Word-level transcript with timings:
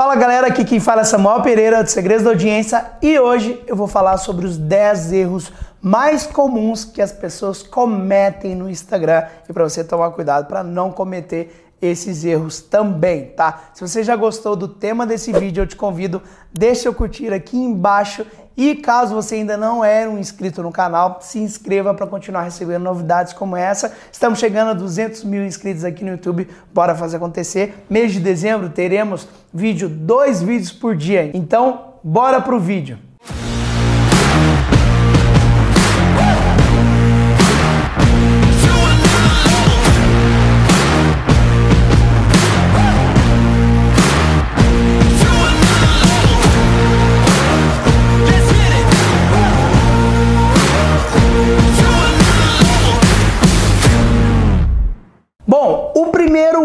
Fala 0.00 0.16
galera, 0.16 0.46
aqui 0.46 0.64
quem 0.64 0.80
fala 0.80 1.02
é 1.02 1.04
Samuel 1.04 1.42
Pereira 1.42 1.84
do 1.84 1.90
Segredos 1.90 2.24
da 2.24 2.30
Audiência 2.30 2.92
e 3.02 3.20
hoje 3.20 3.62
eu 3.66 3.76
vou 3.76 3.86
falar 3.86 4.16
sobre 4.16 4.46
os 4.46 4.56
10 4.56 5.12
erros 5.12 5.52
mais 5.82 6.26
comuns 6.26 6.86
que 6.86 7.02
as 7.02 7.12
pessoas 7.12 7.62
cometem 7.62 8.54
no 8.54 8.70
Instagram 8.70 9.26
e 9.46 9.52
para 9.52 9.62
você 9.62 9.84
tomar 9.84 10.10
cuidado 10.12 10.46
para 10.46 10.64
não 10.64 10.90
cometer 10.90 11.74
esses 11.82 12.24
erros 12.24 12.62
também, 12.62 13.26
tá? 13.26 13.64
Se 13.74 13.86
você 13.86 14.02
já 14.02 14.16
gostou 14.16 14.56
do 14.56 14.68
tema 14.68 15.06
desse 15.06 15.34
vídeo, 15.34 15.64
eu 15.64 15.66
te 15.66 15.76
convido, 15.76 16.22
deixa 16.50 16.88
eu 16.88 16.94
curtir 16.94 17.30
aqui 17.30 17.58
embaixo 17.58 18.26
e 18.60 18.76
caso 18.76 19.14
você 19.14 19.36
ainda 19.36 19.56
não 19.56 19.82
é 19.82 20.06
um 20.06 20.18
inscrito 20.18 20.62
no 20.62 20.70
canal, 20.70 21.18
se 21.22 21.38
inscreva 21.38 21.94
para 21.94 22.06
continuar 22.06 22.42
recebendo 22.42 22.82
novidades 22.82 23.32
como 23.32 23.56
essa. 23.56 23.90
Estamos 24.12 24.38
chegando 24.38 24.72
a 24.72 24.74
200 24.74 25.24
mil 25.24 25.44
inscritos 25.46 25.82
aqui 25.82 26.04
no 26.04 26.10
YouTube, 26.10 26.46
bora 26.72 26.94
fazer 26.94 27.16
acontecer. 27.16 27.84
Mês 27.88 28.12
de 28.12 28.20
dezembro 28.20 28.68
teremos 28.68 29.26
vídeo, 29.52 29.88
dois 29.88 30.42
vídeos 30.42 30.72
por 30.72 30.94
dia. 30.94 31.30
Então, 31.32 31.94
bora 32.04 32.40
pro 32.40 32.60
vídeo. 32.60 33.09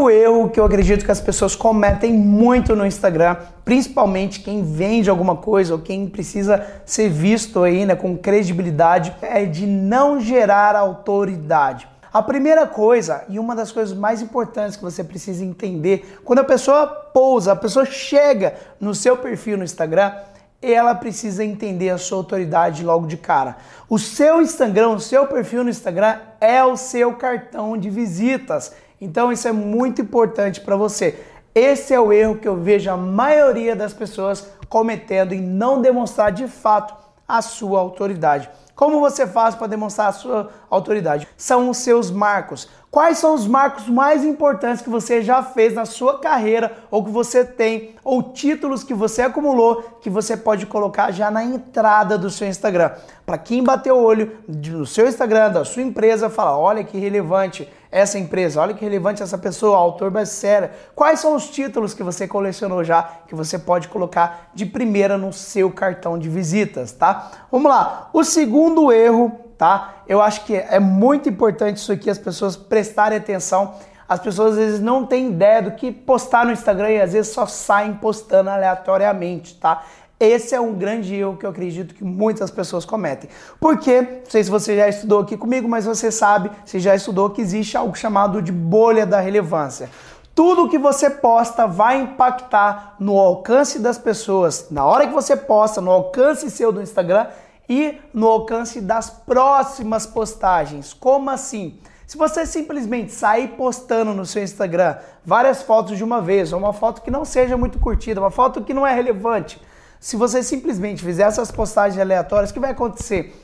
Primeiro 0.06 0.10
erro 0.10 0.50
que 0.50 0.60
eu 0.60 0.66
acredito 0.66 1.04
que 1.04 1.12
as 1.12 1.22
pessoas 1.22 1.56
cometem 1.56 2.14
muito 2.14 2.76
no 2.76 2.86
Instagram, 2.86 3.38
principalmente 3.64 4.40
quem 4.42 4.64
vende 4.64 5.10
alguma 5.10 5.36
coisa 5.36 5.74
ou 5.74 5.80
quem 5.80 6.08
precisa 6.08 6.66
ser 6.86 7.10
visto 7.10 7.64
aí, 7.64 7.86
né, 7.86 7.96
com 7.96 8.18
credibilidade, 8.18 9.16
é 9.22 9.46
de 9.46 9.66
não 9.66 10.20
gerar 10.20 10.76
autoridade. 10.76 11.88
A 12.14 12.22
primeira 12.22 12.66
coisa, 12.66 13.24
e 13.28 13.40
uma 13.40 13.56
das 13.56 13.72
coisas 13.72 13.98
mais 13.98 14.22
importantes 14.22 14.78
que 14.78 14.84
você 14.84 15.04
precisa 15.04 15.44
entender, 15.44 16.20
quando 16.24 16.40
a 16.40 16.44
pessoa 16.44 16.88
pousa, 16.88 17.52
a 17.52 17.56
pessoa 17.56 17.86
chega 17.86 18.56
no 18.80 18.94
seu 18.94 19.18
perfil 19.18 19.58
no 19.58 19.64
Instagram, 19.64 20.14
ela 20.62 20.96
precisa 20.96 21.44
entender 21.44 21.90
a 21.90 21.98
sua 21.98 22.18
autoridade 22.18 22.84
logo 22.84 23.06
de 23.06 23.18
cara. 23.18 23.58
O 23.90 24.00
seu 24.00 24.42
Instagram, 24.42 24.90
o 24.90 25.00
seu 25.00 25.28
perfil 25.28 25.64
no 25.64 25.70
Instagram 25.70 26.18
é 26.40 26.64
o 26.64 26.78
seu 26.78 27.14
cartão 27.14 27.78
de 27.78 27.90
visitas. 27.90 28.74
Então 29.06 29.32
isso 29.32 29.48
é 29.48 29.52
muito 29.52 30.02
importante 30.02 30.60
para 30.60 30.76
você. 30.76 31.24
Esse 31.54 31.94
é 31.94 32.00
o 32.00 32.12
erro 32.12 32.38
que 32.38 32.48
eu 32.48 32.58
vejo 32.58 32.90
a 32.90 32.98
maioria 32.98 33.76
das 33.76 33.94
pessoas 33.94 34.50
cometendo 34.68 35.32
em 35.32 35.42
não 35.42 35.80
demonstrar 35.80 36.32
de 36.32 36.48
fato 36.48 36.96
a 37.28 37.42
sua 37.42 37.80
autoridade. 37.80 38.50
Como 38.76 39.00
você 39.00 39.26
faz 39.26 39.56
para 39.56 39.68
demonstrar 39.68 40.10
a 40.10 40.12
sua 40.12 40.50
autoridade? 40.70 41.28
São 41.38 41.70
os 41.70 41.78
seus 41.78 42.12
marcos. 42.12 42.68
Quais 42.92 43.18
são 43.20 43.34
os 43.34 43.48
marcos 43.48 43.88
mais 43.88 44.24
importantes 44.26 44.82
que 44.82 44.90
você 44.90 45.22
já 45.22 45.42
fez 45.42 45.74
na 45.74 45.86
sua 45.86 46.20
carreira 46.20 46.74
ou 46.92 47.04
que 47.04 47.12
você 47.12 47.46
tem, 47.46 47.96
ou 48.04 48.34
títulos 48.34 48.84
que 48.84 48.94
você 48.94 49.22
acumulou 49.22 50.00
que 50.02 50.10
você 50.10 50.36
pode 50.36 50.66
colocar 50.66 51.12
já 51.12 51.32
na 51.32 51.44
entrada 51.44 52.18
do 52.18 52.30
seu 52.30 52.48
Instagram? 52.48 52.92
Para 53.26 53.38
quem 53.38 53.64
bater 53.64 53.94
o 53.94 54.02
olho 54.02 54.38
no 54.48 54.86
seu 54.86 55.08
Instagram, 55.08 55.52
da 55.52 55.64
sua 55.64 55.82
empresa, 55.82 56.30
falar: 56.30 56.58
olha 56.58 56.84
que 56.84 56.98
relevante 56.98 57.70
essa 57.96 58.20
empresa, 58.20 58.60
olha 58.60 58.74
que 58.74 58.84
relevante 58.84 59.24
essa 59.24 59.38
pessoa, 59.38 59.78
autor 59.78 60.12
best-seller. 60.12 60.70
Quais 60.94 61.22
são 61.22 61.34
os 61.34 61.50
títulos 61.50 61.94
que 61.94 62.04
você 62.04 62.28
colecionou 62.28 62.84
já 62.84 63.04
que 63.26 63.34
você 63.34 63.58
pode 63.58 63.88
colocar 63.88 64.50
de 64.54 64.66
primeira 64.66 65.18
no 65.18 65.32
seu 65.32 65.72
cartão 65.72 66.20
de 66.20 66.28
visitas, 66.28 66.92
tá? 66.92 67.32
Vamos 67.50 67.72
lá. 67.72 68.10
O 68.12 68.22
segundo 68.24 68.92
erro 68.92 69.40
tá? 69.58 70.04
Eu 70.06 70.22
acho 70.22 70.44
que 70.44 70.54
é 70.54 70.80
muito 70.80 71.30
importante 71.30 71.78
isso 71.78 71.90
aqui, 71.90 72.10
as 72.10 72.18
pessoas 72.18 72.58
prestarem 72.58 73.18
atenção. 73.18 73.76
As 74.08 74.20
pessoas 74.20 74.52
às 74.52 74.58
vezes 74.58 74.80
não 74.82 75.06
têm 75.06 75.30
ideia 75.30 75.62
do 75.62 75.72
que 75.72 75.92
postar 75.92 76.46
no 76.46 76.52
Instagram 76.52 76.92
e 76.92 77.02
às 77.02 77.14
vezes 77.14 77.32
só 77.32 77.46
saem 77.48 77.94
postando 77.94 78.50
aleatoriamente, 78.50 79.56
tá? 79.56 79.84
Esse 80.20 80.56
é 80.56 80.62
um 80.62 80.74
grande 80.74 81.14
erro 81.14 81.36
que 81.38 81.46
eu 81.46 81.50
acredito 81.50 81.94
que 81.94 82.04
muitas 82.04 82.50
pessoas 82.50 82.86
cometem. 82.86 83.30
Porque, 83.60 84.02
não 84.02 84.30
sei 84.30 84.44
se 84.44 84.50
você 84.50 84.76
já 84.76 84.88
estudou 84.88 85.20
aqui 85.20 85.36
comigo, 85.36 85.68
mas 85.68 85.86
você 85.86 86.12
sabe, 86.12 86.50
você 86.66 86.80
já 86.80 86.96
estudou 86.96 87.30
que 87.30 87.42
existe 87.42 87.76
algo 87.76 87.96
chamado 87.96 88.42
de 88.42 88.52
bolha 88.52 89.06
da 89.06 89.20
relevância. 89.20 89.90
Tudo 90.34 90.70
que 90.70 90.78
você 90.78 91.10
posta 91.10 91.68
vai 91.68 92.02
impactar 92.02 92.96
no 93.00 93.18
alcance 93.18 93.80
das 93.80 93.98
pessoas. 93.98 94.68
Na 94.70 94.86
hora 94.86 95.08
que 95.08 95.14
você 95.14 95.36
posta, 95.36 95.82
no 95.82 95.92
alcance 95.92 96.50
seu 96.50 96.72
do 96.72 96.82
Instagram, 96.82 97.28
e 97.68 98.00
no 98.14 98.28
alcance 98.28 98.80
das 98.80 99.10
próximas 99.10 100.06
postagens. 100.06 100.94
Como 100.94 101.30
assim? 101.30 101.80
Se 102.06 102.18
você 102.18 102.46
simplesmente 102.46 103.12
sair 103.12 103.50
postando 103.50 104.14
no 104.14 104.26
seu 104.26 104.44
Instagram 104.44 104.98
várias 105.26 105.64
fotos 105.64 105.98
de 105.98 106.04
uma 106.04 106.22
vez, 106.22 106.54
ou 106.54 106.60
uma 106.60 106.74
foto 106.74 107.02
que 107.02 107.10
não 107.10 107.26
seja 107.26 107.58
muito 107.58 107.80
curtida, 107.80 108.22
uma 108.22 108.30
foto 108.30 108.64
que 108.64 108.74
não 108.74 108.86
é 108.86 108.94
relevante, 108.94 109.60
se 110.00 110.16
você 110.16 110.44
simplesmente 110.44 111.04
fizer 111.04 111.24
essas 111.24 111.52
postagens 111.52 112.00
aleatórias, 112.00 112.52
o 112.52 112.54
que 112.54 112.60
vai 112.60 112.72
acontecer? 112.72 113.42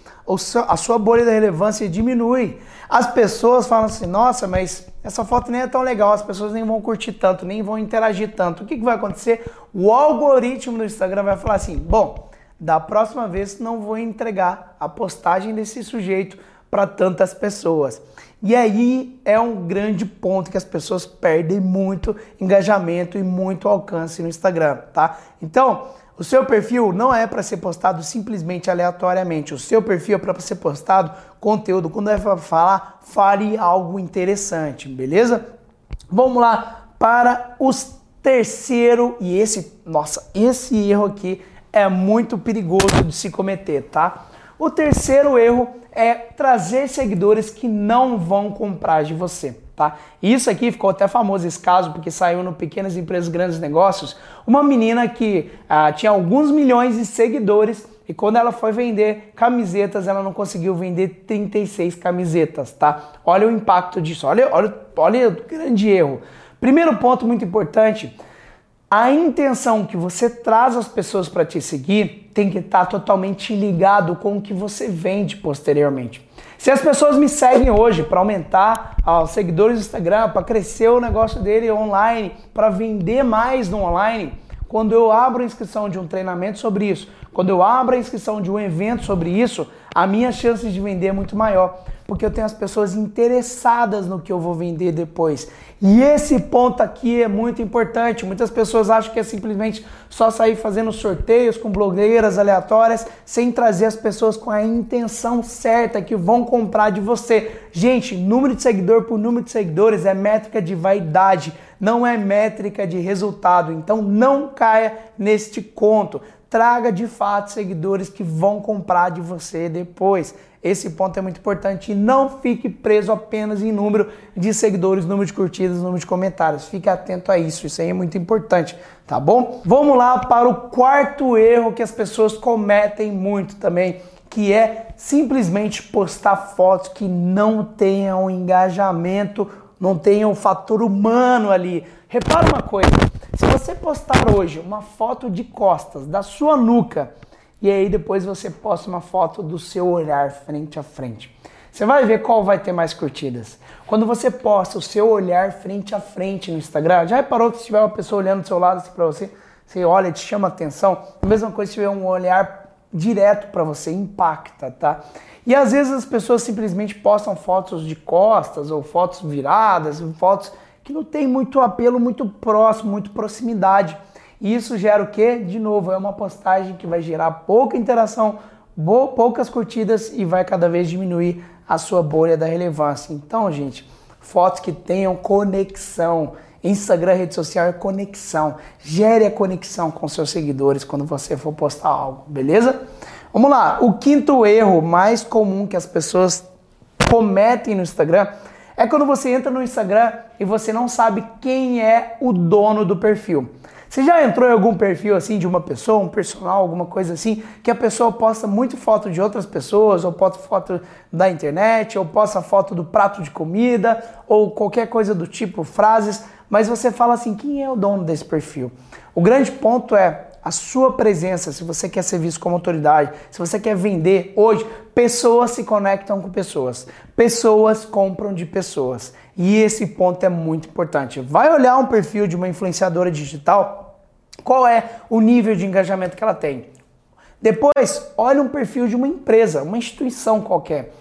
A 0.68 0.78
sua 0.78 1.00
bolha 1.00 1.26
da 1.26 1.32
relevância 1.32 1.90
diminui. 1.90 2.60
As 2.88 3.12
pessoas 3.12 3.68
falam 3.68 3.86
assim: 3.86 4.06
nossa, 4.06 4.48
mas 4.48 4.88
essa 5.04 5.26
foto 5.26 5.52
nem 5.52 5.62
é 5.62 5.68
tão 5.68 5.82
legal, 5.82 6.14
as 6.14 6.22
pessoas 6.22 6.54
nem 6.54 6.64
vão 6.64 6.80
curtir 6.80 7.14
tanto, 7.14 7.46
nem 7.46 7.64
vão 7.64 7.78
interagir 7.78 8.34
tanto. 8.36 8.64
O 8.64 8.66
que 8.66 8.78
vai 8.78 8.96
acontecer? 8.96 9.44
O 9.74 9.92
algoritmo 9.92 10.78
do 10.78 10.86
Instagram 10.86 11.24
vai 11.24 11.38
falar 11.38 11.56
assim: 11.56 11.78
bom, 11.78 12.30
da 12.60 12.80
próxima 12.80 13.28
vez 13.28 13.60
não 13.60 13.82
vou 13.82 13.98
entregar 13.98 14.76
a 14.80 14.88
postagem 14.88 15.56
desse 15.56 15.84
sujeito 15.84 16.38
para 16.70 16.86
tantas 16.86 17.34
pessoas. 17.34 18.02
E 18.44 18.56
aí 18.56 19.20
é 19.26 19.40
um 19.40 19.68
grande 19.68 20.06
ponto 20.06 20.50
que 20.50 20.58
as 20.58 20.64
pessoas 20.64 21.06
perdem 21.06 21.60
muito 21.60 22.16
engajamento 22.40 23.18
e 23.18 23.24
muito 23.24 23.68
alcance 23.68 24.22
no 24.22 24.28
Instagram, 24.28 24.78
tá? 24.94 25.20
Então, 25.42 25.90
o 26.18 26.24
seu 26.24 26.46
perfil 26.46 26.92
não 26.92 27.14
é 27.14 27.26
para 27.26 27.42
ser 27.42 27.58
postado 27.58 28.04
simplesmente 28.04 28.70
aleatoriamente. 28.70 29.54
O 29.54 29.60
seu 29.60 29.82
perfil 29.82 30.16
é 30.16 30.20
para 30.20 30.40
ser 30.40 30.56
postado 30.56 31.12
conteúdo. 31.40 31.90
Quando 31.90 32.10
é 32.10 32.18
para 32.18 32.38
falar, 32.38 33.00
fale 33.02 33.58
algo 33.58 33.98
interessante, 34.00 34.88
beleza? 34.88 35.46
Vamos 36.10 36.42
lá 36.42 36.90
para 37.00 37.56
os 37.60 38.02
terceiro 38.22 39.18
e 39.20 39.38
esse, 39.40 39.82
nossa, 39.86 40.30
esse 40.34 40.78
erro 40.90 41.06
aqui 41.06 41.42
é 41.74 41.88
muito 41.88 42.38
perigoso 42.38 43.04
de 43.04 43.14
se 43.14 43.30
cometer, 43.30 43.84
tá? 43.84 44.28
O 44.60 44.70
terceiro 44.70 45.40
erro 45.40 45.68
é 45.92 46.14
trazer 46.14 46.88
seguidores 46.88 47.50
que 47.50 47.68
não 47.68 48.18
vão 48.18 48.52
comprar 48.52 49.04
de 49.04 49.14
você, 49.14 49.58
tá? 49.82 49.98
Isso 50.22 50.48
aqui 50.48 50.72
ficou 50.72 50.92
até 50.92 51.08
famoso 51.08 51.48
esse 51.48 51.60
caso 51.60 51.92
porque 51.92 52.12
saiu 52.12 52.44
no 52.44 52.54
Pequenas 52.54 52.96
Empresas 52.96 53.30
Grandes 53.30 53.60
Negócios, 53.60 54.16
uma 54.46 54.62
menina 54.62 55.08
que 55.08 55.50
ah, 55.68 55.92
tinha 55.92 56.12
alguns 56.12 56.52
milhões 56.52 56.98
de 56.98 57.06
seguidores 57.06 57.88
e 58.08 58.14
quando 58.14 58.36
ela 58.36 58.52
foi 58.52 58.72
vender 58.72 59.32
camisetas, 59.36 60.08
ela 60.08 60.22
não 60.22 60.34
conseguiu 60.34 60.76
vender 60.76 61.24
36 61.26 61.96
camisetas, 61.96 62.72
tá? 62.72 63.14
Olha 63.26 63.48
o 63.48 63.52
impacto 63.52 64.00
disso, 64.00 64.28
olha, 64.28 64.50
olha, 64.52 64.74
olha 64.96 65.30
o 65.30 65.32
grande 65.32 65.90
erro. 65.90 66.22
Primeiro 66.60 66.98
ponto 66.98 67.26
muito 67.26 67.44
importante, 67.44 68.16
a 68.90 69.12
intenção 69.12 69.86
que 69.86 69.98
você 69.98 70.30
traz 70.30 70.76
as 70.76 70.88
pessoas 70.88 71.28
para 71.28 71.46
te 71.46 71.60
seguir 71.60 72.30
tem 72.34 72.52
que 72.52 72.60
estar 72.60 72.86
tá 72.86 72.86
totalmente 72.86 73.56
ligado 73.56 74.16
com 74.18 74.38
o 74.38 74.42
que 74.42 74.54
você 74.54 74.88
vende 74.90 75.38
posteriormente. 75.38 76.30
Se 76.62 76.70
as 76.70 76.80
pessoas 76.80 77.18
me 77.18 77.28
seguem 77.28 77.72
hoje 77.72 78.04
para 78.04 78.20
aumentar 78.20 78.96
os 79.24 79.32
seguidores 79.32 79.80
do 79.80 79.82
Instagram, 79.82 80.30
para 80.30 80.44
crescer 80.44 80.90
o 80.90 81.02
negócio 81.02 81.42
dele 81.42 81.72
online, 81.72 82.34
para 82.54 82.70
vender 82.70 83.24
mais 83.24 83.68
no 83.68 83.80
online, 83.80 84.32
quando 84.68 84.92
eu 84.92 85.12
abro 85.12 85.42
a 85.42 85.46
inscrição 85.48 85.90
de 85.90 85.98
um 85.98 86.06
treinamento 86.06 86.60
sobre 86.60 86.86
isso, 86.86 87.10
quando 87.34 87.50
eu 87.50 87.64
abro 87.64 87.96
a 87.96 87.98
inscrição 87.98 88.40
de 88.40 88.52
um 88.52 88.60
evento 88.60 89.04
sobre 89.04 89.32
isso, 89.32 89.68
a 89.96 90.06
minha 90.06 90.32
chance 90.32 90.70
de 90.70 90.80
vender 90.80 91.08
é 91.08 91.12
muito 91.12 91.36
maior 91.36 91.80
porque 92.12 92.26
eu 92.26 92.30
tenho 92.30 92.46
as 92.46 92.52
pessoas 92.52 92.94
interessadas 92.94 94.06
no 94.06 94.20
que 94.20 94.34
eu 94.34 94.38
vou 94.38 94.54
vender 94.54 94.92
depois. 94.92 95.48
E 95.82 96.02
esse 96.02 96.38
ponto 96.42 96.84
aqui 96.84 97.24
é 97.24 97.28
muito 97.30 97.62
importante. 97.62 98.26
Muitas 98.26 98.50
pessoas 98.50 98.90
acham 98.90 99.14
que 99.14 99.20
é 99.22 99.24
simplesmente 99.24 99.86
só 100.10 100.30
sair 100.30 100.58
fazendo 100.58 100.92
sorteios 100.92 101.56
com 101.56 101.72
blogueiras 101.72 102.38
aleatórias 102.38 103.08
sem 103.24 103.50
trazer 103.50 103.86
as 103.86 103.96
pessoas 103.96 104.36
com 104.36 104.52
a 104.52 104.62
intenção 104.62 105.42
certa 105.42 106.02
que 106.02 106.14
vão 106.14 106.44
comprar 106.44 106.90
de 106.90 107.00
você. 107.00 107.50
Gente, 107.72 108.14
número 108.14 108.56
de 108.56 108.62
seguidor 108.62 109.04
por 109.04 109.18
número 109.18 109.46
de 109.46 109.52
seguidores 109.52 110.06
é 110.06 110.14
métrica 110.14 110.62
de 110.62 110.76
vaidade. 110.76 111.54
não 111.80 112.06
é 112.06 112.18
métrica 112.18 112.86
de 112.86 113.00
resultado. 113.00 113.72
Então 113.72 114.02
não 114.02 114.50
caia 114.50 114.98
neste 115.18 115.62
conto. 115.62 116.22
Traga 116.50 116.92
de 116.92 117.08
fato 117.08 117.52
seguidores 117.52 118.10
que 118.10 118.22
vão 118.22 118.60
comprar 118.60 119.12
de 119.12 119.22
você 119.22 119.70
depois. 119.70 120.36
Esse 120.64 120.92
ponto 120.92 121.18
é 121.18 121.22
muito 121.22 121.40
importante 121.40 121.92
e 121.92 121.96
não 121.96 122.30
fique 122.40 122.70
preso 122.70 123.12
apenas 123.12 123.64
em 123.64 123.72
número 123.72 124.10
de 124.38 124.54
seguidores, 124.54 125.06
número 125.06 125.26
de 125.26 125.34
curtidas, 125.34 125.78
número 125.78 125.98
de 125.98 126.06
comentários. 126.06 126.68
Fique 126.68 126.88
atento 126.88 127.32
a 127.32 127.38
isso, 127.38 127.66
isso 127.66 127.82
aí 127.82 127.90
é 127.90 127.94
muito 127.94 128.16
importante, 128.16 128.78
tá 129.08 129.20
bom? 129.20 129.62
Vamos 129.66 129.98
lá 129.98 130.20
para 130.20 130.48
o 130.48 130.70
quarto 130.70 131.36
erro 131.36 131.74
que 131.74 131.82
as 131.82 131.92
pessoas 131.92 132.34
cometem 132.34 133.12
muito 133.12 133.56
também, 133.56 134.02
que 134.30 134.54
é 134.54 134.90
simplesmente 134.96 135.82
postar 135.82 136.36
fotos 136.36 136.90
que 136.90 137.06
não 137.06 137.66
tenham 137.66 138.30
engajamento, 138.30 139.50
não 139.80 139.98
tenham 139.98 140.36
fator 140.36 140.84
humano 140.84 141.50
ali. 141.50 141.84
Repara 142.08 142.54
uma 142.54 142.62
coisa, 142.62 142.92
se 143.34 143.48
você 143.48 143.74
postar 143.74 144.32
hoje 144.32 144.60
uma 144.60 144.84
foto 144.84 145.28
de 145.28 145.44
costas 145.44 146.06
da 146.06 146.22
sua 146.22 146.56
nuca, 146.56 147.12
e 147.62 147.70
aí 147.70 147.88
depois 147.90 148.26
você 148.26 148.50
posta 148.50 148.90
uma 148.90 149.02
foto 149.02 149.44
do 149.44 149.60
seu 149.60 149.88
olhar 149.88 150.32
frente 150.32 150.80
a 150.80 150.84
frente. 150.84 151.36
Você 151.72 151.86
vai 151.86 152.06
ver 152.06 152.22
qual 152.22 152.44
vai 152.44 152.60
ter 152.60 152.74
mais 152.74 152.94
curtidas. 152.94 153.58
Quando 153.88 154.06
você 154.06 154.30
posta 154.30 154.78
o 154.78 154.82
seu 154.82 155.10
olhar 155.10 155.54
frente 155.54 155.96
a 155.96 156.00
frente 156.00 156.52
no 156.52 156.58
Instagram, 156.58 157.08
já 157.08 157.18
reparou 157.18 157.52
que 157.52 157.60
se 157.60 157.66
tiver 157.66 157.80
uma 157.80 157.90
pessoa 157.90 158.22
olhando 158.22 158.42
do 158.42 158.48
seu 158.48 158.60
lado 158.60 158.78
assim 158.78 158.92
para 158.92 159.06
você, 159.06 159.32
você 159.66 159.86
olha 159.86 160.10
e 160.10 160.12
te 160.12 160.20
chama 160.20 160.50
atenção? 160.50 161.02
A 161.22 161.26
mesma 161.26 161.50
coisa 161.52 161.70
se 161.70 161.76
tiver 161.76 161.90
um 161.90 162.06
olhar 162.06 162.76
direto 162.94 163.52
para 163.52 163.64
você, 163.64 163.90
impacta, 163.90 164.70
tá? 164.70 165.00
E 165.48 165.56
às 165.56 165.72
vezes 165.72 165.94
as 165.94 166.06
pessoas 166.06 166.44
simplesmente 166.44 166.94
postam 166.96 167.36
fotos 167.36 167.86
de 167.86 167.96
costas 167.96 168.70
ou 168.70 168.84
fotos 168.84 169.22
viradas, 169.22 170.04
fotos 170.18 170.52
que 170.84 170.92
não 170.92 171.04
tem 171.04 171.26
muito 171.26 171.60
apelo, 171.62 172.00
muito 172.00 172.28
próximo, 172.28 172.92
muito 172.92 173.12
proximidade. 173.12 173.98
E 174.42 174.56
isso 174.56 174.76
gera 174.76 175.04
o 175.04 175.08
quê? 175.08 175.38
De 175.38 175.60
novo, 175.60 175.92
é 175.92 175.98
uma 175.98 176.14
postagem 176.14 176.76
que 176.76 176.88
vai 176.88 177.00
gerar 177.00 177.30
pouca 177.32 177.78
interação, 177.78 178.40
poucas 179.16 179.48
curtidas 179.50 180.12
e 180.12 180.26
vai 180.26 180.44
cada 180.44 180.68
vez 180.68 180.90
diminuir 180.90 181.46
a 181.70 181.78
sua 181.78 182.02
bolha 182.02 182.36
da 182.36 182.48
relevância. 182.48 183.14
Então, 183.14 183.52
gente, 183.52 183.88
fotos 184.20 184.60
que 184.60 184.72
tenham 184.72 185.16
conexão. 185.16 186.34
Instagram, 186.64 187.14
rede 187.14 187.36
social 187.36 187.68
é 187.68 187.72
conexão. 187.72 188.56
Gere 188.80 189.26
a 189.28 189.32
conexão 189.32 189.92
com 189.92 190.08
seus 190.08 190.32
seguidores 190.32 190.84
quando 190.84 191.06
você 191.06 191.38
for 191.38 191.54
postar 191.54 191.90
algo, 191.90 192.24
beleza? 192.28 192.82
Vamos 193.32 193.50
lá. 193.50 193.78
O 193.80 193.94
quinto 193.94 194.46
erro 194.46 194.82
mais 194.82 195.24
comum 195.24 195.68
que 195.68 195.78
as 195.78 195.86
pessoas 195.86 196.44
cometem 197.10 197.76
no 197.76 197.84
Instagram 197.84 198.28
é 198.76 198.88
quando 198.88 199.06
você 199.06 199.30
entra 199.30 199.52
no 199.52 199.62
Instagram 199.62 200.14
e 200.40 200.46
você 200.46 200.74
não 200.74 200.88
sabe 200.88 201.24
quem 201.40 201.82
é 201.82 202.18
o 202.20 202.34
dono 202.34 202.84
do 202.84 202.98
perfil. 202.98 203.50
Você 203.92 204.06
já 204.06 204.24
entrou 204.24 204.48
em 204.48 204.54
algum 204.54 204.74
perfil 204.74 205.18
assim 205.18 205.38
de 205.38 205.46
uma 205.46 205.60
pessoa, 205.60 206.02
um 206.02 206.08
personal, 206.08 206.62
alguma 206.62 206.86
coisa 206.86 207.14
assim, 207.14 207.44
que 207.62 207.70
a 207.70 207.76
pessoa 207.76 208.10
posta 208.10 208.48
muito 208.48 208.78
foto 208.78 209.12
de 209.12 209.20
outras 209.20 209.46
pessoas, 209.46 210.06
ou 210.06 210.14
posta 210.14 210.40
foto 210.40 210.80
da 211.12 211.30
internet, 211.30 212.00
ou 212.00 212.06
posta 212.06 212.42
foto 212.42 212.74
do 212.74 212.86
prato 212.86 213.22
de 213.22 213.30
comida, 213.30 214.02
ou 214.30 214.52
qualquer 214.52 214.88
coisa 214.88 215.14
do 215.14 215.28
tipo, 215.28 215.66
frases, 215.66 216.24
mas 216.50 216.70
você 216.70 216.90
fala 216.90 217.16
assim, 217.16 217.36
quem 217.36 217.62
é 217.62 217.70
o 217.70 217.76
dono 217.76 218.06
desse 218.06 218.24
perfil? 218.24 218.72
O 219.14 219.20
grande 219.20 219.52
ponto 219.52 219.94
é 219.94 220.28
a 220.44 220.52
sua 220.52 220.94
presença, 220.94 221.52
se 221.52 221.64
você 221.64 221.88
quer 221.88 222.02
ser 222.02 222.20
visto 222.20 222.40
como 222.40 222.56
autoridade, 222.56 223.12
se 223.30 223.38
você 223.38 223.60
quer 223.60 223.76
vender 223.76 224.34
hoje, 224.36 224.66
pessoas 224.96 225.52
se 225.52 225.64
conectam 225.64 226.20
com 226.20 226.30
pessoas, 226.30 226.88
pessoas 227.16 227.86
compram 227.86 228.34
de 228.34 228.46
pessoas. 228.46 229.14
E 229.38 229.58
esse 229.58 229.88
ponto 229.88 230.26
é 230.26 230.30
muito 230.30 230.68
importante. 230.68 231.20
Vai 231.20 231.54
olhar 231.54 231.78
um 231.78 231.86
perfil 231.86 232.28
de 232.28 232.36
uma 232.36 232.48
influenciadora 232.48 233.12
digital, 233.12 234.00
qual 234.44 234.68
é 234.68 234.98
o 235.10 235.22
nível 235.22 235.56
de 235.56 235.66
engajamento 235.66 236.18
que 236.18 236.24
ela 236.24 236.34
tem. 236.34 236.70
Depois, 237.42 238.12
olha 238.18 238.42
um 238.42 238.48
perfil 238.48 238.88
de 238.88 238.96
uma 238.96 239.08
empresa, 239.08 239.64
uma 239.64 239.78
instituição 239.78 240.42
qualquer. 240.42 240.94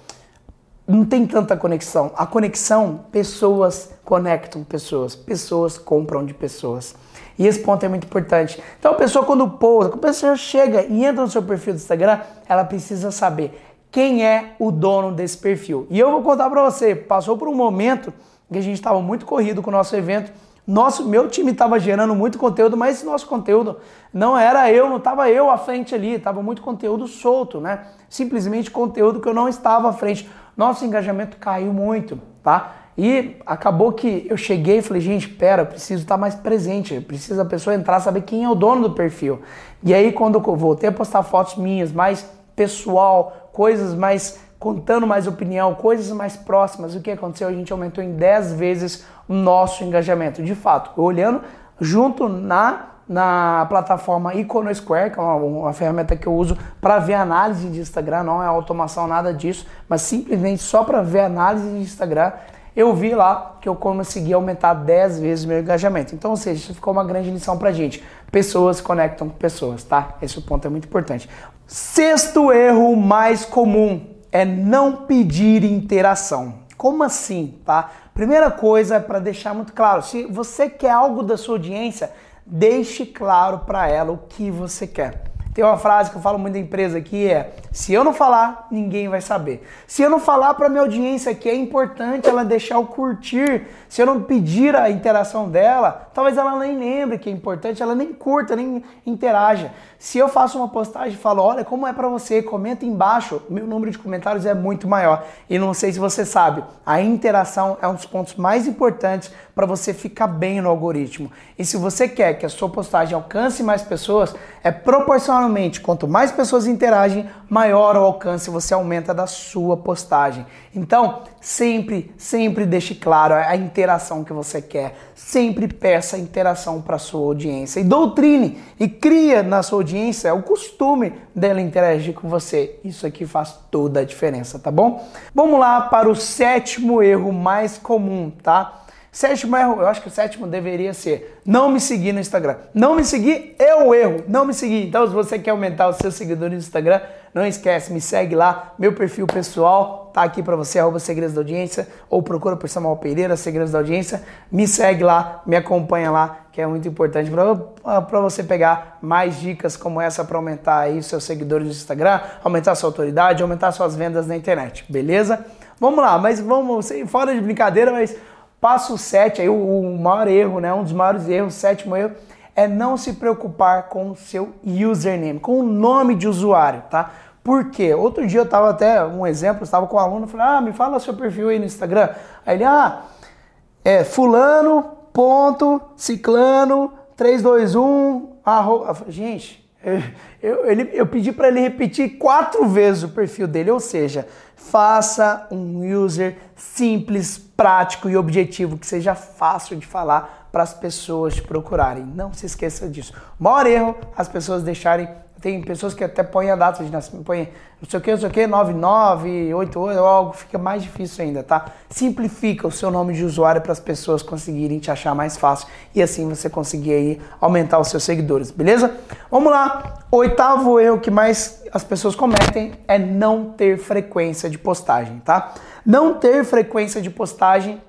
Não 0.91 1.05
tem 1.05 1.25
tanta 1.25 1.57
conexão. 1.57 2.11
A 2.17 2.27
conexão, 2.27 3.05
pessoas 3.13 3.95
conectam 4.05 4.65
pessoas, 4.65 5.15
pessoas 5.15 5.79
compram 5.79 6.27
de 6.27 6.35
pessoas. 6.35 6.97
E 7.39 7.47
esse 7.47 7.61
ponto 7.61 7.87
é 7.87 7.89
muito 7.89 8.07
importante. 8.07 8.61
Então 8.77 8.91
a 8.91 8.97
pessoa 8.97 9.25
quando 9.25 9.49
pousa, 9.49 9.89
quando 9.89 10.05
a 10.05 10.09
pessoa 10.09 10.35
chega 10.35 10.83
e 10.83 11.05
entra 11.05 11.23
no 11.23 11.31
seu 11.31 11.45
perfil 11.45 11.75
do 11.75 11.77
Instagram, 11.77 12.19
ela 12.49 12.65
precisa 12.65 13.13
saber 13.13 13.57
quem 13.89 14.27
é 14.27 14.57
o 14.59 14.73
dono 14.73 15.13
desse 15.13 15.39
perfil. 15.39 15.87
E 15.91 15.97
eu 15.97 16.11
vou 16.11 16.23
contar 16.23 16.51
para 16.51 16.69
você, 16.69 16.93
passou 16.97 17.39
por 17.39 17.47
um 17.47 17.55
momento 17.55 18.13
que 18.51 18.59
a 18.59 18.61
gente 18.61 18.75
estava 18.75 19.01
muito 19.01 19.25
corrido 19.25 19.63
com 19.63 19.71
o 19.71 19.73
nosso 19.73 19.95
evento, 19.95 20.33
nosso, 20.67 21.09
meu 21.09 21.29
time 21.29 21.53
estava 21.53 21.79
gerando 21.79 22.15
muito 22.15 22.37
conteúdo, 22.37 22.77
mas 22.77 22.97
esse 22.97 23.07
nosso 23.07 23.27
conteúdo 23.27 23.79
não 24.13 24.37
era 24.37 24.71
eu, 24.73 24.89
não 24.89 24.99
estava 24.99 25.31
eu 25.31 25.51
à 25.51 25.57
frente 25.57 25.95
ali, 25.95 26.15
estava 26.15 26.43
muito 26.43 26.63
conteúdo 26.63 27.07
solto, 27.07 27.61
né? 27.61 27.87
Simplesmente 28.09 28.71
conteúdo 28.71 29.21
que 29.21 29.29
eu 29.29 29.35
não 29.35 29.49
estava 29.49 29.89
à 29.89 29.93
frente. 29.93 30.29
Nosso 30.61 30.85
engajamento 30.85 31.39
caiu 31.39 31.73
muito, 31.73 32.21
tá? 32.43 32.75
E 32.99 33.37
acabou 33.47 33.95
que 33.95 34.27
eu 34.29 34.37
cheguei 34.37 34.81
e 34.81 34.83
falei, 34.83 35.01
gente, 35.01 35.27
pera, 35.27 35.63
eu 35.63 35.67
preciso 35.67 36.03
estar 36.03 36.19
mais 36.19 36.35
presente, 36.35 37.01
precisa 37.01 37.41
a 37.41 37.47
pessoa 37.47 37.75
entrar, 37.75 37.99
saber 37.99 38.21
quem 38.21 38.45
é 38.45 38.51
o 38.51 38.55
dono 38.55 38.91
do 38.91 38.95
perfil. 38.95 39.41
E 39.83 39.95
aí 39.95 40.13
quando 40.13 40.35
eu 40.35 40.57
voltei 40.57 40.91
a 40.91 40.93
postar 40.93 41.23
fotos 41.23 41.57
minhas, 41.57 41.91
mais 41.91 42.31
pessoal, 42.55 43.49
coisas 43.55 43.95
mais 43.95 44.39
contando 44.59 45.07
mais 45.07 45.27
opinião, 45.27 45.75
coisas 45.75 46.15
mais 46.15 46.37
próximas, 46.37 46.95
o 46.95 47.01
que 47.01 47.11
aconteceu? 47.11 47.49
A 47.49 47.53
gente 47.55 47.73
aumentou 47.73 48.05
em 48.05 48.13
10 48.13 48.53
vezes 48.53 49.07
o 49.27 49.33
nosso 49.33 49.83
engajamento. 49.83 50.43
De 50.43 50.55
fato, 50.55 51.01
olhando 51.01 51.41
junto 51.81 52.29
na 52.29 52.97
na 53.11 53.67
plataforma 53.69 54.37
Iconosquare, 54.37 55.11
que 55.11 55.19
é 55.19 55.23
uma, 55.23 55.35
uma 55.35 55.73
ferramenta 55.73 56.15
que 56.15 56.29
eu 56.29 56.33
uso 56.33 56.57
para 56.81 57.01
ver 57.01 57.15
análise 57.15 57.69
de 57.69 57.81
Instagram, 57.81 58.23
não 58.23 58.41
é 58.41 58.47
automação, 58.47 59.09
nada 59.09 59.35
disso, 59.35 59.67
mas 59.89 60.03
simplesmente 60.03 60.63
só 60.63 60.85
para 60.85 61.03
ver 61.03 61.23
análise 61.23 61.69
de 61.69 61.81
Instagram, 61.81 62.31
eu 62.77 62.95
vi 62.95 63.13
lá 63.13 63.57
que 63.61 63.69
eu 63.69 63.75
consegui 63.75 64.33
aumentar 64.33 64.75
10 64.75 65.19
vezes 65.19 65.45
meu 65.45 65.59
engajamento. 65.59 66.15
Então, 66.15 66.31
ou 66.31 66.37
seja, 66.37 66.61
isso 66.61 66.73
ficou 66.73 66.93
uma 66.93 67.03
grande 67.03 67.29
lição 67.33 67.59
pra 67.59 67.73
gente. 67.73 68.01
Pessoas 68.31 68.81
conectam 68.81 69.29
com 69.29 69.37
pessoas, 69.37 69.83
tá? 69.83 70.11
Esse 70.23 70.41
ponto 70.41 70.65
é 70.65 70.71
muito 70.71 70.85
importante. 70.85 71.29
Sexto 71.67 72.53
erro 72.53 72.95
mais 72.95 73.45
comum 73.45 74.07
é 74.31 74.45
não 74.45 75.05
pedir 75.07 75.65
interação. 75.65 76.61
Como 76.77 77.03
assim, 77.03 77.59
tá? 77.67 77.91
Primeira 78.15 78.53
coisa 78.53 78.97
é 78.97 79.01
para 79.01 79.19
deixar 79.19 79.53
muito 79.53 79.73
claro, 79.73 80.01
se 80.01 80.27
você 80.27 80.69
quer 80.69 80.93
algo 80.93 81.25
da 81.25 81.37
sua 81.37 81.57
audiência, 81.57 82.13
deixe 82.51 83.07
claro 83.07 83.61
para 83.61 83.89
ela 83.89 84.11
o 84.11 84.19
que 84.19 84.51
você 84.51 84.87
quer. 84.87 85.23
Tem 85.55 85.65
uma 85.65 85.77
frase 85.77 86.11
que 86.11 86.17
eu 86.17 86.23
falo 86.23 86.39
muito 86.39 86.55
da 86.55 86.59
empresa 86.59 86.99
aqui 86.99 87.29
é: 87.29 87.55
se 87.73 87.93
eu 87.93 88.03
não 88.03 88.13
falar, 88.13 88.67
ninguém 88.71 89.09
vai 89.09 89.21
saber. 89.21 89.65
Se 89.87 90.03
eu 90.03 90.11
não 90.11 90.19
falar 90.19 90.55
para 90.55 90.69
minha 90.69 90.83
audiência 90.83 91.35
que 91.35 91.49
é 91.49 91.55
importante 91.55 92.29
ela 92.29 92.45
deixar 92.45 92.79
o 92.79 92.87
curtir, 92.87 93.67
se 93.89 94.03
eu 94.03 94.07
não 94.07 94.23
pedir 94.23 94.75
a 94.75 94.91
interação 94.91 95.49
dela, 95.49 96.11
talvez 96.13 96.37
ela 96.37 96.59
nem 96.59 96.77
lembre 96.77 97.19
que 97.19 97.31
é 97.31 97.33
importante, 97.33 97.81
ela 97.81 97.95
nem 97.95 98.13
curta, 98.13 98.57
nem 98.57 98.83
interaja. 99.07 99.73
Se 100.01 100.19
eu 100.19 100.29
faço 100.29 100.59
uma 100.59 100.69
postagem 100.69 101.13
e 101.13 101.17
falo, 101.17 101.43
olha 101.43 101.65
como 101.65 101.87
é 101.87 101.93
para 101.93 102.09
você, 102.09 102.43
comenta 102.43 102.85
embaixo, 102.85 103.41
meu 103.49 103.67
número 103.67 103.93
de 103.93 103.99
comentários 103.99 104.47
é 104.47 104.55
muito 104.55 104.89
maior. 104.89 105.25
E 105.49 105.59
não 105.59 105.73
sei 105.73 105.93
se 105.93 105.99
você 105.99 106.25
sabe, 106.25 106.65
a 106.85 107.01
interação 107.01 107.79
é 107.81 107.87
um 107.87 107.95
dos 107.95 108.07
pontos 108.07 108.35
mais 108.35 108.67
importantes 108.67 109.31
para 109.55 109.67
você 109.67 109.93
ficar 109.93 110.27
bem 110.27 110.61
no 110.61 110.71
algoritmo. 110.71 111.31
E 111.59 111.65
se 111.65 111.77
você 111.77 112.09
quer 112.09 112.35
que 112.35 112.47
a 112.47 112.49
sua 112.49 112.69
postagem 112.69 113.15
alcance 113.15 113.63
mais 113.63 113.83
pessoas, 113.83 114.35
é 114.65 114.71
proporcionalmente 114.71 115.81
quanto 115.81 116.09
mais 116.09 116.33
pessoas 116.33 116.67
interagem, 116.67 117.29
maior 117.61 117.95
o 117.95 118.01
alcance 118.01 118.49
você 118.49 118.73
aumenta 118.73 119.13
da 119.13 119.27
sua 119.27 119.77
postagem. 119.77 120.47
Então, 120.75 121.25
sempre, 121.43 122.11
sempre 122.17 122.65
deixe 122.65 122.95
claro 122.95 123.35
a 123.35 123.55
interação 123.55 124.25
que 124.25 124.33
você 124.33 124.63
quer. 124.63 124.97
Sempre 125.15 125.69
peça 125.69 126.17
interação 126.17 126.81
para 126.81 126.97
sua 126.97 127.21
audiência 127.21 127.81
e 127.81 127.85
doutrine 127.85 128.59
e 128.79 128.89
cria 128.89 129.43
na 129.43 129.63
sua 129.63 129.81
audiência 129.81 130.33
o 130.33 130.43
costume 130.43 131.13
dela 131.35 131.61
interagir 131.61 132.15
com 132.15 132.31
você. 132.31 132.79
Isso 132.83 133.07
aqui 133.07 133.27
faz 133.27 133.55
toda 133.71 134.01
a 134.01 134.05
diferença, 134.05 134.59
tá 134.59 134.71
bom? 134.71 135.07
Vamos 135.35 135.61
lá 135.61 135.83
para 135.83 136.09
o 136.09 136.17
sétimo 136.17 137.03
erro 137.03 137.31
mais 137.31 137.77
comum, 137.77 138.33
tá? 138.43 138.85
Sétimo 139.13 139.57
erro, 139.57 139.81
eu 139.81 139.89
acho 139.89 140.01
que 140.01 140.07
o 140.07 140.11
sétimo 140.11 140.47
deveria 140.47 140.95
ser 140.95 141.41
não 141.45 141.69
me 141.69 141.81
seguir 141.81 142.13
no 142.13 142.21
Instagram. 142.21 142.57
Não 142.73 142.95
me 142.95 143.05
seguir 143.05 143.57
é 143.59 143.75
o 143.75 143.93
erro, 143.93 144.25
não 144.29 144.45
me 144.45 144.55
seguir. 144.55 144.87
Então, 144.87 145.05
se 145.05 145.13
você 145.13 145.37
quer 145.37 145.51
aumentar 145.51 145.89
os 145.89 145.97
seus 145.97 146.15
seguidores 146.15 146.53
no 146.53 146.59
Instagram, 146.61 147.01
não 147.33 147.47
esquece, 147.47 147.93
me 147.93 148.01
segue 148.01 148.35
lá, 148.35 148.75
meu 148.79 148.93
perfil 148.93 149.27
pessoal 149.27 150.11
tá 150.13 150.23
aqui 150.23 150.43
para 150.43 150.57
você, 150.57 150.79
arroba 150.79 150.99
Segredos 150.99 151.35
da 151.35 151.41
Audiência, 151.41 151.87
ou 152.09 152.23
procura 152.23 152.57
por 152.57 152.69
Samuel 152.69 152.97
Pereira, 152.97 153.37
Segredos 153.37 153.73
da 153.73 153.79
Audiência, 153.79 154.23
me 154.51 154.67
segue 154.67 155.05
lá, 155.05 155.43
me 155.47 155.55
acompanha 155.55 156.11
lá, 156.11 156.41
que 156.51 156.61
é 156.61 156.67
muito 156.67 156.89
importante 156.89 157.31
para 157.31 158.21
você 158.21 158.43
pegar 158.43 158.99
mais 159.01 159.39
dicas 159.39 159.77
como 159.77 160.01
essa 160.01 160.25
para 160.25 160.37
aumentar 160.37 160.81
aí 160.81 161.03
seus 161.03 161.23
seguidores 161.23 161.67
no 161.67 161.73
Instagram, 161.73 162.21
aumentar 162.43 162.75
sua 162.75 162.89
autoridade, 162.89 163.43
aumentar 163.43 163.71
suas 163.73 163.95
vendas 163.95 164.27
na 164.27 164.37
internet, 164.37 164.85
beleza? 164.89 165.45
Vamos 165.79 166.01
lá, 166.01 166.19
mas 166.19 166.41
vamos, 166.41 166.91
fora 167.07 167.33
de 167.35 167.41
brincadeira, 167.41 167.93
mas 167.93 168.17
Passo 168.61 168.99
7, 168.99 169.41
aí 169.41 169.49
o, 169.49 169.55
o 169.55 169.99
maior 169.99 170.29
erro, 170.29 170.61
né? 170.61 170.73
Um 170.73 170.83
dos 170.83 170.93
maiores 170.93 171.27
erros, 171.27 171.55
sétimo 171.55 171.97
erro, 171.97 172.13
é 172.55 172.67
não 172.67 172.97
se 172.97 173.15
preocupar 173.15 173.89
com 173.89 174.11
o 174.11 174.17
seu 174.17 174.55
username, 174.65 175.41
com 175.41 175.61
o 175.61 175.63
nome 175.63 176.15
de 176.15 176.29
usuário, 176.29 176.83
tá? 176.91 177.11
Por 177.43 177.71
quê? 177.71 177.95
Outro 177.95 178.27
dia 178.27 178.41
eu 178.41 178.49
tava 178.49 178.71
até, 178.71 179.05
um 179.05 179.27
exemplo, 179.27 179.65
estava 179.65 179.87
com 179.87 179.97
um 179.97 180.01
aluno, 180.01 180.27
falei, 180.27 180.47
ah, 180.47 180.61
me 180.61 180.73
fala 180.73 181.01
seu 181.01 181.15
perfil 181.15 181.49
aí 181.49 181.59
no 181.59 181.65
Instagram. 181.65 182.11
Aí 182.45 182.57
ele, 182.57 182.65
ah, 182.65 183.03
é 183.85 184.05
fulano, 184.05 184.85
ponto, 185.13 185.81
ciclano, 185.97 186.93
321, 187.17 188.37
arroba. 188.45 188.97
Gente, 189.09 189.70
eu, 189.83 190.03
eu, 190.43 190.71
ele, 190.71 190.91
eu 190.93 191.07
pedi 191.07 191.33
para 191.33 191.49
ele 191.49 191.61
repetir 191.61 192.19
quatro 192.19 192.69
vezes 192.69 193.03
o 193.03 193.09
perfil 193.09 193.47
dele, 193.47 193.71
ou 193.71 193.81
seja, 193.81 194.27
faça 194.55 195.47
um 195.51 195.83
user 195.97 196.37
simples, 196.55 197.39
prático 197.39 198.09
e 198.09 198.17
objetivo, 198.17 198.77
que 198.77 198.87
seja 198.87 199.15
fácil 199.15 199.77
de 199.77 199.87
falar 199.87 200.49
para 200.53 200.63
as 200.63 200.75
pessoas 200.75 201.35
te 201.35 201.43
procurarem. 201.43 202.05
Não 202.05 202.33
se 202.33 202.47
esqueça 202.47 202.89
disso. 202.89 203.13
O 203.39 203.45
maior 203.45 203.67
erro, 203.67 203.97
as 204.17 204.29
pessoas 204.29 204.63
deixarem 204.63 205.09
tem 205.41 205.61
pessoas 205.63 205.95
que 205.95 206.05
até 206.05 206.23
põem 206.23 206.51
a 206.51 206.57
data 206.57 206.85
de 206.85 206.91
nascimento, 206.91 207.25
põem 207.25 207.49
não 207.81 207.89
sei 207.89 207.99
o 207.99 208.03
que, 208.03 208.11
não 208.11 208.19
sei 208.19 208.29
o 208.29 208.31
que, 208.31 208.47
9988, 208.47 209.99
algo 210.01 210.33
fica 210.35 210.59
mais 210.59 210.83
difícil 210.83 211.25
ainda, 211.25 211.43
tá? 211.43 211.67
Simplifica 211.89 212.69
o 212.69 212.71
seu 212.71 212.91
nome 212.91 213.15
de 213.15 213.25
usuário 213.25 213.63
para 213.63 213.73
as 213.73 213.81
pessoas 213.81 214.23
conseguirem 214.23 214.79
te 214.79 214.91
achar 214.91 215.15
mais 215.15 215.39
fácil 215.39 215.67
e 215.95 216.03
assim 216.03 216.29
você 216.29 216.51
conseguir 216.51 216.93
aí 216.93 217.21
aumentar 217.41 217.79
os 217.79 217.89
seus 217.89 218.03
seguidores, 218.03 218.51
beleza? 218.51 218.95
Vamos 219.31 219.51
lá. 219.51 220.05
Oitavo 220.11 220.79
erro 220.79 220.99
que 220.99 221.11
mais 221.11 221.65
as 221.73 221.83
pessoas 221.83 222.15
cometem 222.15 222.73
é 222.87 222.99
não 222.99 223.47
ter 223.47 223.79
frequência 223.79 224.51
de 224.51 224.59
postagem, 224.59 225.21
tá? 225.21 225.55
Não 225.87 226.15
ter 226.15 226.45
frequência 226.45 227.01
de 227.01 227.09
postagem 227.09 227.81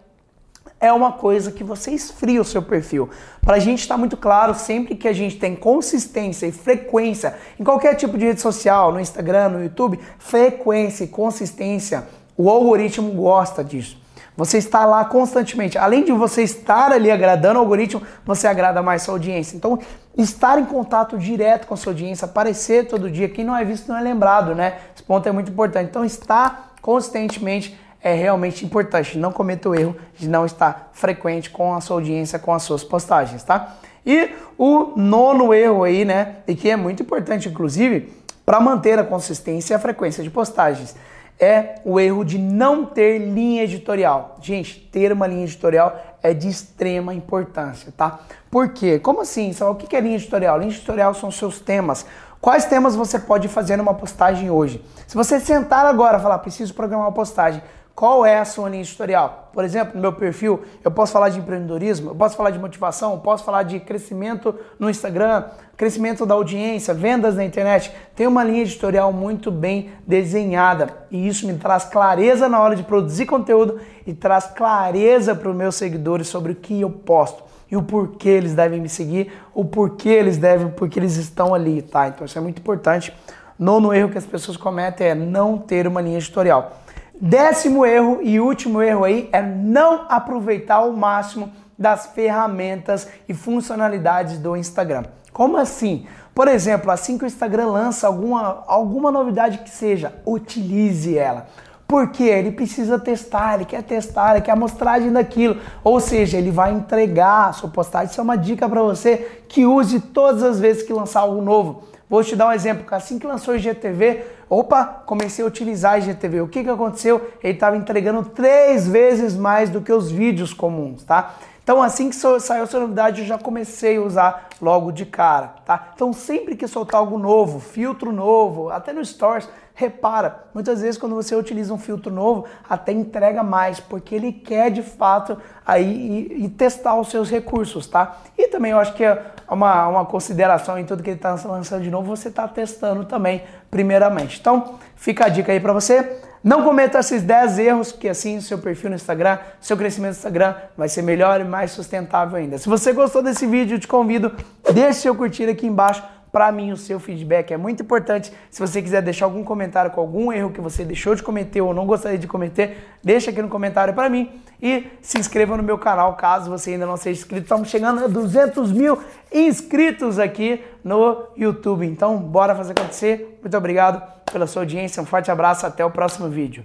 é 0.82 0.92
uma 0.92 1.12
coisa 1.12 1.52
que 1.52 1.64
você 1.64 1.92
esfria 1.92 2.42
o 2.42 2.46
seu 2.46 2.62
perfil. 2.62 3.08
Para 3.42 3.58
a 3.58 3.60
gente 3.60 3.82
estar 3.82 3.94
tá 3.94 4.00
muito 4.00 4.18
claro, 4.18 4.56
sempre 4.56 4.96
que 4.96 5.08
a 5.08 5.14
gente 5.14 5.38
tem 5.38 5.56
consistência 5.56 6.48
e 6.48 6.52
frequência 6.52 7.36
em 7.60 7.64
qualquer 7.64 7.94
tipo 7.94 8.18
de 8.18 8.26
rede 8.26 8.42
social, 8.42 8.92
no 8.92 9.00
Instagram, 9.00 9.50
no 9.50 9.64
YouTube, 9.64 10.00
frequência 10.18 11.04
e 11.04 11.08
consistência, 11.08 12.08
o 12.36 12.50
algoritmo 12.50 13.12
gosta 13.12 13.64
disso. 13.64 14.02
Você 14.36 14.58
está 14.58 14.86
lá 14.86 15.06
constantemente. 15.06 15.78
Além 15.78 16.04
de 16.04 16.12
você 16.12 16.42
estar 16.42 16.92
ali 16.92 17.12
agradando 17.12 17.60
o 17.60 17.62
algoritmo, 17.62 18.02
você 18.26 18.48
agrada 18.48 18.82
mais 18.82 19.04
sua 19.04 19.14
audiência. 19.14 19.56
Então, 19.56 19.78
estar 20.18 20.58
em 20.58 20.66
contato 20.66 21.16
direto 21.18 21.68
com 21.68 21.76
a 21.76 21.78
sua 21.78 21.92
audiência, 21.92 22.26
aparecer 22.26 22.88
todo 22.88 23.12
dia, 23.12 23.30
quem 23.30 23.46
não 23.46 23.56
é 23.56 23.64
visto 23.64 23.90
não 23.90 23.98
é 23.98 24.02
lembrado, 24.02 24.56
né? 24.56 24.78
Esse 24.96 25.04
ponto 25.04 25.30
é 25.30 25.32
muito 25.32 25.52
importante. 25.52 25.90
Então, 25.90 26.04
estar 26.04 26.74
consistentemente 26.82 27.78
é 28.04 28.14
realmente 28.14 28.66
importante. 28.66 29.18
Não 29.18 29.32
cometa 29.32 29.70
o 29.70 29.76
erro 29.76 29.96
de 30.18 30.28
não 30.28 30.46
estar 30.46 30.90
frequente 30.94 31.50
com 31.50 31.74
a 31.74 31.82
sua 31.82 31.98
audiência, 31.98 32.40
com 32.40 32.54
as 32.54 32.64
suas 32.64 32.84
postagens, 32.84 33.44
tá? 33.44 33.76
E 34.06 34.32
o 34.58 34.94
nono 34.96 35.54
erro 35.54 35.84
aí, 35.84 36.04
né, 36.04 36.38
e 36.48 36.56
que 36.56 36.70
é 36.70 36.76
muito 36.76 37.04
importante, 37.04 37.48
inclusive, 37.48 38.12
para 38.46 38.60
manter 38.60 38.98
a 38.98 39.04
consistência 39.04 39.74
e 39.74 39.76
a 39.76 39.80
frequência 39.80 40.24
de 40.24 40.30
postagens, 40.30 40.96
é 41.40 41.76
o 41.86 42.00
erro 42.00 42.24
de 42.24 42.38
não 42.38 42.86
ter 42.86 43.18
linha 43.18 43.64
editorial. 43.64 44.38
Gente, 44.42 44.80
ter 44.92 45.12
uma 45.12 45.26
linha 45.26 45.44
editorial 45.44 46.00
é 46.22 46.34
de 46.34 46.48
extrema 46.48 47.14
importância, 47.14 47.92
tá? 47.96 48.20
Por 48.50 48.70
quê? 48.70 49.00
Como 49.00 49.22
assim? 49.22 49.52
O 49.62 49.76
que 49.76 49.96
é 49.96 50.00
linha 50.00 50.16
editorial? 50.16 50.60
Linha 50.60 50.72
editorial 50.72 51.14
são 51.14 51.32
seus 51.32 51.60
temas. 51.60 52.06
Quais 52.40 52.66
temas 52.66 52.96
você 52.96 53.18
pode 53.20 53.48
fazer 53.48 53.76
numa 53.76 53.94
postagem 53.94 54.50
hoje? 54.50 54.84
Se 55.08 55.16
você 55.16 55.40
sentar 55.40 55.86
agora 55.86 56.18
e 56.18 56.22
falar, 56.22 56.40
preciso 56.40 56.74
programar 56.74 57.08
uma 57.08 57.14
postagem, 57.14 57.62
qual 58.02 58.26
é 58.26 58.40
a 58.40 58.46
sua 58.46 58.68
linha 58.68 58.82
editorial? 58.82 59.52
Por 59.54 59.64
exemplo, 59.64 59.94
no 59.94 60.02
meu 60.02 60.12
perfil, 60.12 60.62
eu 60.84 60.90
posso 60.90 61.14
falar 61.14 61.30
de 61.30 61.38
empreendedorismo, 61.38 62.10
eu 62.10 62.16
posso 62.16 62.36
falar 62.36 62.50
de 62.50 62.58
motivação, 62.58 63.12
eu 63.12 63.20
posso 63.20 63.44
falar 63.44 63.62
de 63.62 63.80
crescimento 63.80 64.56
no 64.80 64.90
Instagram, 64.90 65.44
crescimento 65.78 66.26
da 66.26 66.34
audiência, 66.34 66.96
vendas 66.96 67.36
na 67.36 67.46
internet. 67.46 67.94
Tem 68.16 68.26
uma 68.26 68.44
linha 68.44 68.64
editorial 68.64 69.14
muito 69.14 69.52
bem 69.52 69.92
desenhada 70.08 70.90
e 71.12 71.28
isso 71.28 71.46
me 71.46 71.54
traz 71.54 71.86
clareza 71.86 72.50
na 72.50 72.60
hora 72.60 72.76
de 72.76 72.82
produzir 72.82 73.28
conteúdo 73.28 73.80
e 74.08 74.16
traz 74.16 74.46
clareza 74.48 75.36
para 75.36 75.52
os 75.52 75.56
meus 75.56 75.76
seguidores 75.76 76.26
sobre 76.28 76.54
o 76.54 76.56
que 76.56 76.82
eu 76.82 76.90
posto 76.90 77.44
e 77.70 77.78
o 77.78 77.84
porquê 77.84 78.30
eles 78.30 78.56
devem 78.56 78.82
me 78.82 78.90
seguir, 78.90 79.32
o 79.54 79.64
porquê 79.64 80.10
eles 80.10 80.40
devem, 80.40 80.72
porque 80.72 80.98
eles 80.98 81.18
estão 81.18 81.54
ali, 81.54 81.84
tá? 81.84 82.08
Então 82.08 82.26
isso 82.26 82.36
é 82.36 82.42
muito 82.42 82.58
importante. 82.58 83.14
Nono 83.60 83.94
erro 83.94 84.10
que 84.10 84.18
as 84.18 84.26
pessoas 84.26 84.58
cometem 84.58 85.06
é 85.06 85.14
não 85.14 85.56
ter 85.56 85.86
uma 85.86 86.02
linha 86.02 86.18
editorial. 86.18 86.81
Décimo 87.24 87.86
erro 87.86 88.18
e 88.24 88.40
último 88.40 88.82
erro 88.82 89.04
aí 89.04 89.30
é 89.32 89.44
não 89.44 90.08
aproveitar 90.10 90.78
ao 90.78 90.92
máximo 90.92 91.52
das 91.78 92.08
ferramentas 92.08 93.08
e 93.30 93.34
funcionalidades 93.36 94.40
do 94.40 94.58
Instagram. 94.58 95.04
Como 95.32 95.56
assim? 95.56 96.08
Por 96.34 96.48
exemplo, 96.48 96.90
assim 96.90 97.20
que 97.20 97.24
o 97.24 97.28
Instagram 97.28 97.68
lança 97.68 98.08
alguma, 98.08 98.64
alguma 98.66 99.12
novidade 99.12 99.60
que 99.60 99.70
seja, 99.70 100.12
utilize 100.26 101.16
ela. 101.16 101.46
Porque 101.88 102.24
ele 102.24 102.54
precisa 102.54 102.98
testar, 102.98 103.54
ele 103.54 103.66
quer 103.66 103.84
testar, 103.84 104.32
ele 104.32 104.42
quer 104.42 104.52
a 104.52 104.56
amostragem 104.56 105.12
daquilo. 105.12 105.58
Ou 105.84 106.00
seja, 106.00 106.40
ele 106.40 106.50
vai 106.50 106.72
entregar 106.74 107.50
a 107.50 107.54
sua 107.54 107.70
postagem. 107.70 108.10
Isso 108.10 108.20
é 108.20 108.24
uma 108.24 108.38
dica 108.38 108.68
para 108.68 108.82
você 108.82 109.44
que 109.48 109.64
use 109.64 110.00
todas 110.00 110.42
as 110.42 110.60
vezes 110.60 110.82
que 110.82 110.92
lançar 110.92 111.20
algo 111.20 111.40
novo. 111.40 111.84
Vou 112.12 112.22
te 112.26 112.36
dar 112.36 112.50
um 112.50 112.52
exemplo. 112.52 112.86
Assim 112.92 113.18
que 113.18 113.26
lançou 113.26 113.54
o 113.54 113.58
IGTV, 113.58 114.26
opa, 114.50 114.84
comecei 115.06 115.46
a 115.46 115.48
utilizar 115.48 115.96
o 115.96 115.98
IGTV. 116.00 116.42
O 116.42 116.48
que, 116.50 116.62
que 116.62 116.70
aconteceu? 116.70 117.26
Ele 117.42 117.54
estava 117.54 117.78
entregando 117.78 118.26
três 118.26 118.86
vezes 118.86 119.34
mais 119.34 119.70
do 119.70 119.80
que 119.80 119.94
os 119.94 120.12
vídeos 120.12 120.54
comuns, 120.54 121.06
tá? 121.06 121.36
Então, 121.64 121.82
assim 121.82 122.10
que 122.10 122.16
saiu 122.16 122.64
essa 122.64 122.80
novidade, 122.80 123.22
eu 123.22 123.28
já 123.28 123.38
comecei 123.38 123.98
a 123.98 124.02
usar 124.02 124.50
logo 124.60 124.92
de 124.92 125.06
cara, 125.06 125.54
tá? 125.64 125.92
Então, 125.94 126.12
sempre 126.12 126.56
que 126.56 126.68
soltar 126.68 127.00
algo 127.00 127.20
novo, 127.20 127.60
filtro 127.60 128.12
novo, 128.12 128.70
até 128.70 128.92
no 128.92 129.06
Stories, 129.06 129.48
repara, 129.76 130.44
muitas 130.54 130.82
vezes 130.82 130.98
quando 130.98 131.16
você 131.16 131.36
utiliza 131.36 131.74
um 131.74 131.78
filtro 131.78 132.12
novo, 132.12 132.46
até 132.68 132.92
entrega 132.92 133.44
mais, 133.44 133.80
porque 133.80 134.16
ele 134.16 134.32
quer 134.32 134.72
de 134.72 134.82
fato 134.82 135.38
aí 135.66 136.28
e, 136.32 136.46
e 136.46 136.50
testar 136.50 136.96
os 136.96 137.10
seus 137.10 137.30
recursos, 137.30 137.88
tá? 137.88 138.18
E 138.38 138.48
também 138.48 138.72
eu 138.72 138.80
acho 138.80 138.94
que 138.94 139.04
é 139.04 139.24
uma, 139.48 139.88
uma 139.88 140.06
consideração 140.06 140.80
em 140.80 140.86
tudo 140.86 141.04
que 141.04 141.12
ele 141.12 141.18
está 141.18 141.38
lançando 141.46 141.84
de 141.84 141.92
novo, 141.92 142.16
você 142.16 142.30
está 142.30 142.48
testando 142.48 143.06
também, 143.06 143.44
primeiramente. 143.70 144.40
Então, 144.40 144.80
fica 144.96 145.26
a 145.26 145.30
dica 145.30 145.52
aí 145.52 145.60
para 145.60 145.74
você. 145.74 146.22
Não 146.44 146.64
cometa 146.64 147.00
esses 147.00 147.22
10 147.22 147.60
erros, 147.60 147.92
que 147.92 148.10
assim 148.10 148.42
seu 148.42 148.58
perfil 148.58 148.90
no 148.90 148.96
Instagram, 148.96 149.38
seu 149.60 149.78
crescimento 149.78 150.14
no 150.14 150.18
Instagram 150.18 150.56
vai 150.76 150.90
ser 150.90 151.04
melhor 151.04 151.40
e 151.40 151.44
mais 151.44 151.72
sustentável 151.72 152.38
ainda. 152.38 152.58
Se 152.58 152.68
você 152.68 152.92
gostou 152.92 153.22
desse 153.22 153.46
vídeo, 153.46 153.76
eu 153.76 153.80
te 153.80 153.88
convido, 153.88 154.36
deixe 154.74 155.02
seu 155.02 155.14
curtir 155.14 155.48
aqui 155.48 155.68
embaixo. 155.68 156.04
Para 156.32 156.52
mim, 156.52 156.72
o 156.72 156.78
seu 156.78 157.00
feedback 157.00 157.52
é 157.52 157.58
muito 157.58 157.84
importante. 157.84 158.32
Se 158.50 158.60
você 158.60 158.82
quiser 158.82 159.02
deixar 159.02 159.26
algum 159.26 159.44
comentário 159.44 159.92
com 159.92 160.00
algum 160.00 160.32
erro 160.32 160.52
que 160.52 160.62
você 160.62 160.86
deixou 160.86 161.14
de 161.14 161.22
cometer 161.22 161.60
ou 161.62 161.74
não 161.74 161.86
gostaria 161.86 162.18
de 162.18 162.28
cometer, 162.28 162.78
deixa 163.04 163.32
aqui 163.32 163.42
no 163.42 163.50
comentário 163.50 163.94
para 163.94 164.10
mim. 164.10 164.42
E 164.62 164.88
se 165.02 165.20
inscreva 165.20 165.58
no 165.58 165.64
meu 165.64 165.78
canal 165.78 166.16
caso 166.16 166.50
você 166.50 166.72
ainda 166.72 166.86
não 166.86 166.96
seja 166.96 167.20
inscrito. 167.20 167.44
Estamos 167.44 167.70
chegando 167.70 168.06
a 168.06 168.08
200 168.08 168.72
mil 168.72 168.98
inscritos 169.32 170.20
aqui 170.20 170.64
no 170.84 171.28
YouTube. 171.36 171.86
Então, 171.86 172.18
bora 172.18 172.56
fazer 172.56 172.72
acontecer. 172.72 173.40
Muito 173.42 173.58
obrigado 173.58 174.02
pela 174.32 174.48
sua 174.48 174.62
audiência. 174.62 175.04
Um 175.04 175.06
forte 175.06 175.30
abraço. 175.30 175.66
Até 175.66 175.84
o 175.84 175.92
próximo 175.92 176.30
vídeo. 176.30 176.64